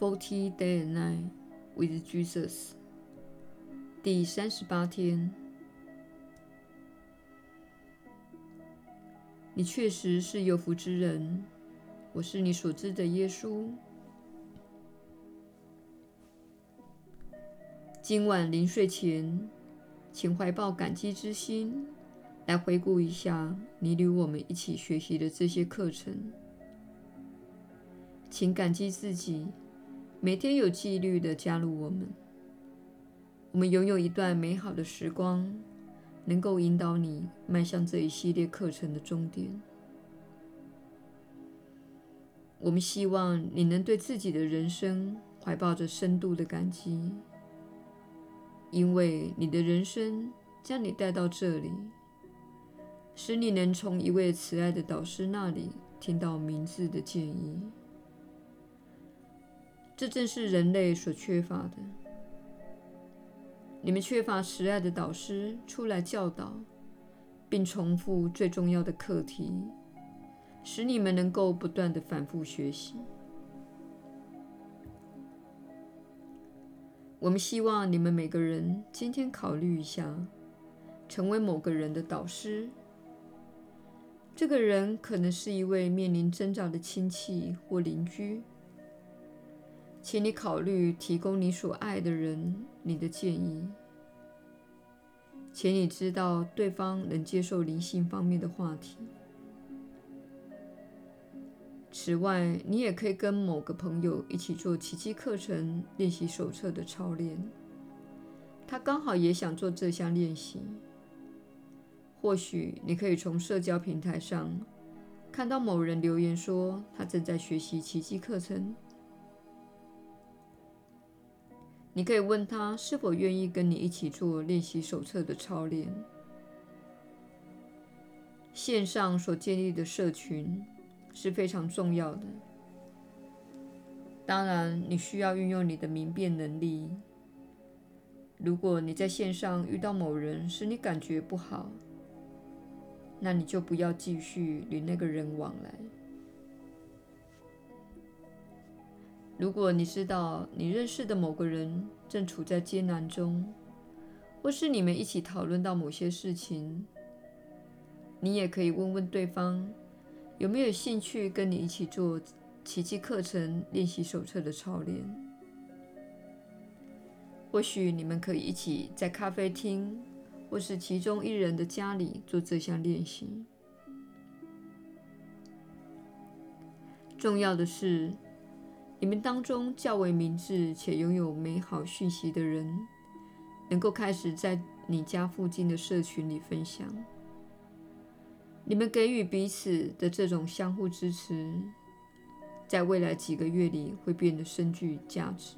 [0.00, 1.28] Forty Day and Night
[1.76, 2.70] with Jesus，
[4.02, 5.30] 第三十八天。
[9.52, 11.44] 你确实是有福之人，
[12.14, 13.66] 我是你所知的耶稣。
[18.00, 19.50] 今晚临睡前，
[20.14, 21.86] 请怀抱感激之心，
[22.46, 26.32] 来回顾一下你与我们一起学习的这些课程。
[28.30, 29.46] 请感激自己，
[30.22, 32.06] 每天有纪律地加入我们。
[33.52, 35.50] 我们拥有一段美好的时光，
[36.26, 39.48] 能够引导你迈向这一系列课程的终点。
[42.58, 47.10] 我们希望你能对自己的人生怀抱着深度的感激。
[48.70, 50.30] 因为你的人生
[50.62, 51.72] 将你带到这里，
[53.14, 57.58] 使你能从一位慈爱的导师那里听到明智的建议。
[60.00, 61.76] 这正是人类所缺乏的。
[63.82, 66.54] 你们缺乏慈爱的导师出来教导，
[67.50, 69.52] 并重复最重要的课题，
[70.64, 72.94] 使你们能够不断地反复学习。
[77.18, 80.16] 我们希望你们每个人今天考虑一下，
[81.10, 82.70] 成为某个人的导师。
[84.34, 88.42] 这个人可能是一位面临挣扎的亲戚或邻居，
[90.02, 93.68] 请你考虑提供你所爱的人你的建议，
[95.52, 98.96] 且你知道对方能接受灵性方面的话题。
[101.92, 107.36] 此外，你也可以跟某个朋友一起做奇迹课程练习手册的操练。
[108.66, 110.60] 他刚好也想做这项练习。
[112.22, 114.50] 或许你可以从社交平台上
[115.32, 118.74] 看到某人留言说他正在学习奇迹课程。
[121.92, 125.88] 你可以问他是否愿意跟你一起做练习手册的操练。
[128.52, 130.62] 线上所建立的社群。
[131.12, 132.22] 是非常重要的。
[134.24, 136.88] 当然，你需要运用你的明辨能力。
[138.36, 141.68] 如果你在线上遇到某人使你感觉不好，
[143.18, 145.74] 那你就不要继续与那个人往来。
[149.40, 153.42] 如果你知道你认识的某个人正处在艰难中，
[154.42, 156.86] 或是你们一起讨论到某些事情，
[158.20, 159.66] 你也可以问问对方。
[160.36, 162.20] 有没有兴趣跟你一起做
[162.66, 165.02] 奇迹课程练习手册的操练？
[167.50, 169.98] 或许你们可以一起在咖啡厅，
[170.50, 173.46] 或是其中一人的家里做这项练习。
[177.16, 178.12] 重要的是，
[179.00, 182.86] 你们当中较为明智且拥有美好讯息的人，
[183.70, 186.86] 能够开始在你家附近的社群里分享。
[188.62, 191.50] 你们给予彼此的这种相互支持，
[192.68, 195.56] 在未来几个月里会变得深具价值。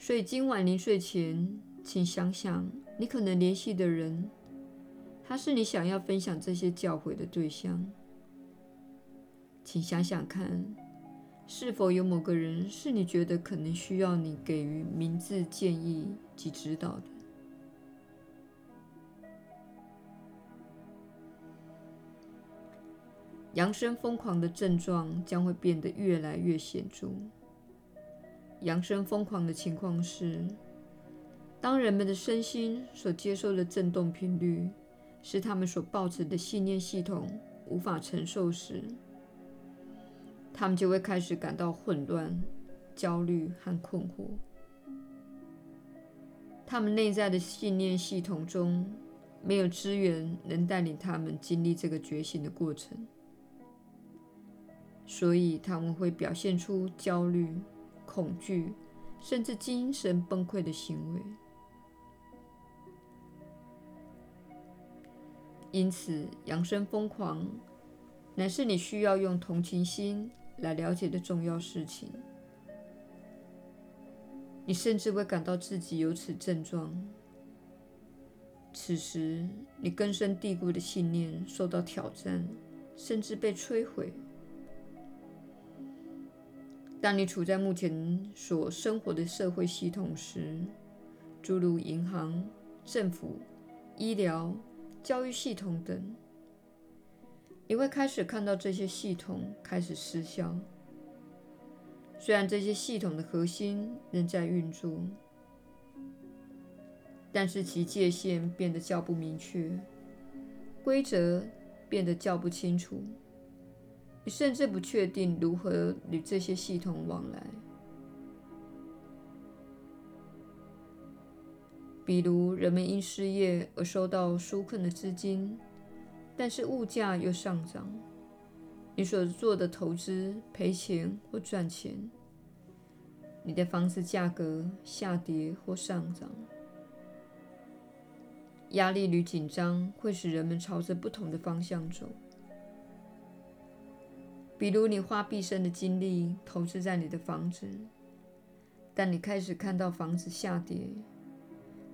[0.00, 2.68] 所以今晚临睡前，请想想
[2.98, 4.28] 你可能联系的人，
[5.22, 7.86] 他是你想要分享这些教诲的对象。
[9.70, 10.64] 请想想看，
[11.46, 17.02] 是否有某个人是你觉得可能需要你给予明智建议及指导的。
[23.52, 27.10] 扬声疯狂的症状将会变得越来越显著。
[28.62, 30.42] 扬声疯狂的情况是，
[31.60, 34.70] 当人们的身心所接受的振动频率
[35.22, 37.28] 是他们所抱持的信念系统
[37.66, 38.82] 无法承受时，
[40.58, 42.36] 他们就会开始感到混乱、
[42.96, 44.26] 焦虑和困惑。
[46.66, 48.84] 他们内在的信念系统中
[49.40, 52.98] 没有资源能带领他们经历这个觉醒的过程。
[55.06, 57.56] 所以他们会表现出焦虑、
[58.04, 58.72] 恐惧，
[59.20, 61.22] 甚至精神崩溃的行为。
[65.70, 67.48] 因此，扬升疯狂
[68.34, 70.28] 乃是你需要用同情心
[70.60, 72.08] 来了解的重要事情。
[74.64, 76.94] 你甚至会感到自己有此症状。
[78.72, 79.48] 此时，
[79.80, 82.46] 你根深蒂固的信念受到挑战，
[82.96, 84.12] 甚至被摧毁。
[87.00, 90.58] 当你处在目前所生活的社会系统时，
[91.40, 92.44] 诸如银行、
[92.84, 93.38] 政府、
[93.96, 94.54] 医疗、
[95.02, 96.14] 教育系统等，
[97.68, 100.56] 你会开始看到这些系统开始失效，
[102.18, 104.98] 虽然这些系统的核心仍在运作，
[107.30, 109.78] 但是其界限变得较不明确，
[110.82, 111.44] 规则
[111.90, 113.02] 变得较不清楚。
[114.24, 117.46] 你甚至不确定如何与这些系统往来。
[122.02, 125.58] 比如，人们因失业而收到纾困的资金，
[126.38, 127.92] 但是物价又上涨，
[128.94, 132.08] 你所做的投资赔钱或赚钱，
[133.42, 136.30] 你的房子价格下跌或上涨。
[138.70, 142.06] 压力与紧张会使人们朝着不同的方向走。
[144.56, 147.66] 比如，你花毕生的精力投资在你的房子，
[148.94, 150.86] 但你开始看到房子下跌。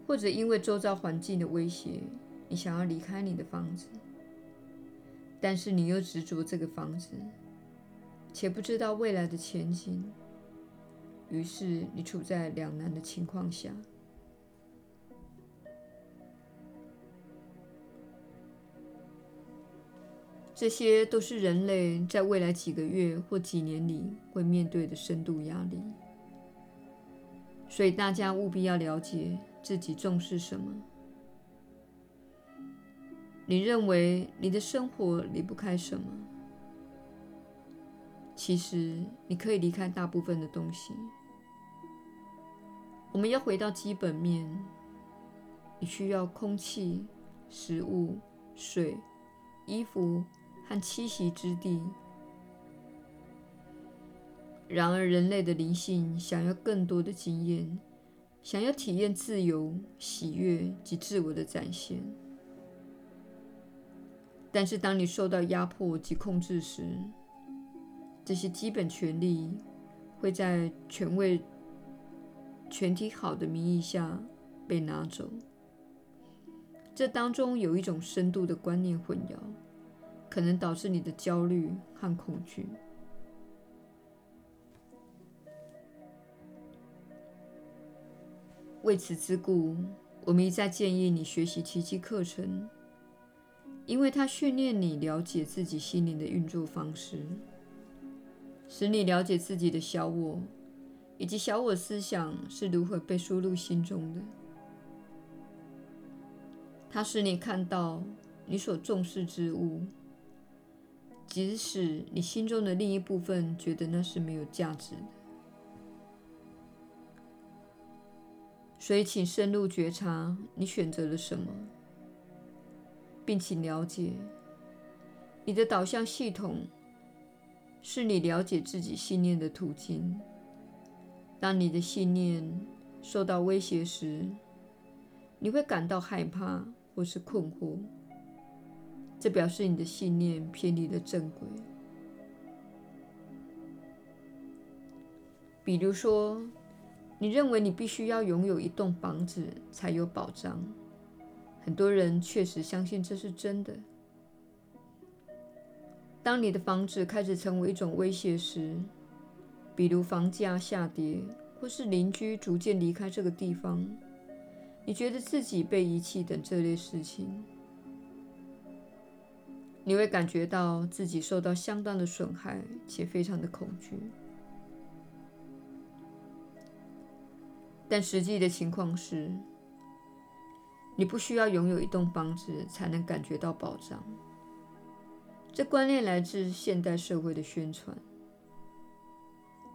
[0.06, 2.02] 或者因为周遭环境的威胁，
[2.46, 3.86] 你想要离开你的房子，
[5.44, 7.10] 但是你又执着这个房子，
[8.32, 10.02] 且不知道未来的前景，
[11.28, 13.70] 于是你处在两难的情况下。
[20.54, 24.02] 这些都是人类在未来几个月或几年里
[24.32, 25.78] 会面对的深度压力，
[27.68, 29.38] 所以大家务必要了解。
[29.62, 30.74] 自己重视什么？
[33.46, 36.06] 你认为你的生活离不开什么？
[38.34, 40.92] 其实你可以离开大部分的东西。
[43.12, 44.44] 我们要回到基本面，
[45.78, 47.06] 你需要空气、
[47.48, 48.18] 食物、
[48.56, 48.96] 水、
[49.66, 50.24] 衣服
[50.66, 51.80] 和栖息之地。
[54.66, 57.78] 然而，人类的灵性想要更多的经验。
[58.42, 62.02] 想要体验自由、喜悦及自我的展现，
[64.54, 66.96] 但是当你受到压迫及控制时，
[68.24, 69.52] 这些基本权利
[70.16, 71.42] 会在权位
[72.70, 74.16] 全体好的名义下
[74.68, 75.28] 被拿走。
[76.94, 79.34] 这当中有一种深度的观念混淆，
[80.30, 82.68] 可能导致你的焦虑和恐惧。
[88.84, 89.76] 为此之故，
[90.24, 92.70] 我们一再建议你学习奇迹课程，
[93.86, 97.26] 因为它训练你了解自己心灵的运作方式，
[98.68, 100.40] 使你了解自己的小我，
[101.18, 104.20] 以及小我思想是如何被输入心中的。
[106.88, 108.02] 它使你看到
[108.46, 109.82] 你所重视之物，
[111.26, 115.02] 即使你心中的另一部分觉得那是没有价值的。
[118.78, 121.46] 所以，请深入觉察你选择了什么，
[123.24, 124.12] 并请了解
[125.44, 126.66] 你的导向系统
[127.82, 130.18] 是你了解自己信念的途径。
[131.38, 132.42] 当你的信念
[133.02, 134.26] 受到威胁时，
[135.38, 137.76] 你会感到害怕或是困惑，
[139.20, 141.46] 这表示你的信念偏离了正轨。
[145.62, 146.40] 比如说，
[147.18, 150.62] 你认为你必须要拥有一栋房子才有保障，
[151.64, 153.74] 很多人确实相信这是真的。
[156.22, 158.76] 当你的房子开始成为一种威胁时，
[159.74, 161.22] 比如房价下跌，
[161.60, 163.86] 或是邻居逐渐离开这个地方，
[164.84, 167.44] 你觉得自己被遗弃等这类事情，
[169.82, 173.98] 你会感觉到自己受到相当的损害，且非常的恐惧。
[177.88, 179.30] 但实际的情况是，
[180.96, 184.02] 你不需要拥有一栋房子才能感觉到保障。
[185.52, 187.96] 这观念来自现代社会的宣传。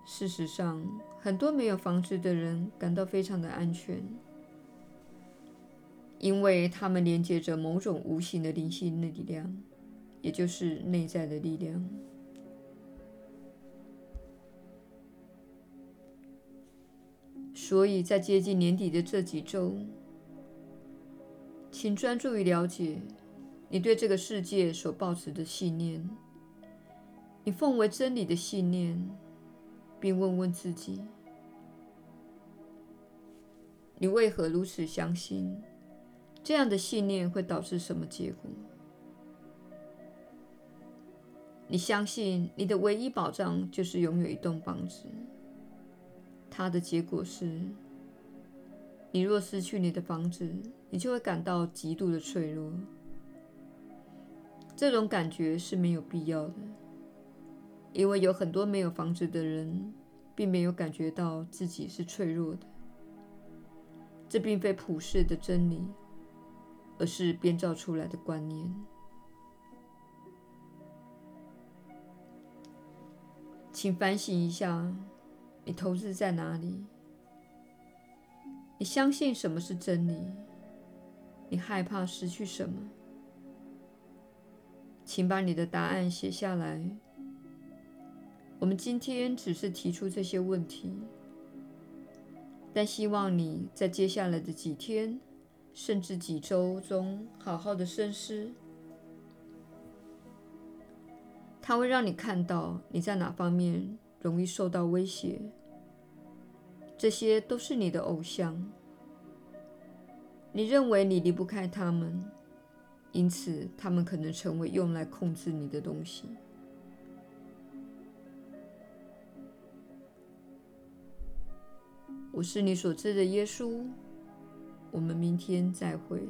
[0.06, 0.84] 事实上，
[1.20, 4.04] 很多没有房子的人感到非常的安全，
[6.18, 9.56] 因为他们连接着某种无形的灵性力量，
[10.22, 11.88] 也就是内在的力量。
[17.54, 19.78] 所以在接近年底的这几周，
[21.80, 23.02] 请专注于了解
[23.70, 26.10] 你对这个世界所抱持的信念，
[27.46, 29.10] 你奉为真理的信念，
[29.98, 31.02] 并问问自己：
[33.98, 35.56] 你为何如此相信？
[36.44, 38.52] 这样的信念会导致什么结果？
[41.66, 45.06] 你相信你的唯一保障就是拥有一栋房子。
[46.50, 47.62] 它的结果是，
[49.12, 50.48] 你若失去你的房子，
[50.90, 52.72] 你就会感到极度的脆弱。
[54.76, 56.54] 这种感觉是没有必要的，
[57.92, 59.94] 因为有很多没有房子的人
[60.36, 62.68] 并没有感觉到自己是脆弱的。
[64.30, 65.84] 这并非普世的真理，
[67.00, 68.74] 而是编造出来的观念。
[73.74, 74.96] 请反省一下，
[75.66, 76.86] 你投资在哪里？
[78.80, 80.16] 你相信什么是真理？
[81.50, 82.90] 你害怕失去什么？
[85.04, 86.82] 请把你的答案写下来。
[88.58, 90.94] 我们今天只是提出这些问题，
[92.74, 95.20] 但希望你在接下来的几天，
[95.74, 98.50] 甚至几周中，好好的深思。
[101.62, 105.42] 它会让你看到你在哪方面容易受到威胁。
[107.00, 108.62] 这些都是你的偶像，
[110.52, 112.22] 你认为你离不开他们。
[113.14, 116.30] 因此，他们可能成为用来控制你的东西。
[122.34, 123.82] 我是你所知的耶稣。
[124.92, 126.28] 我们明天再会。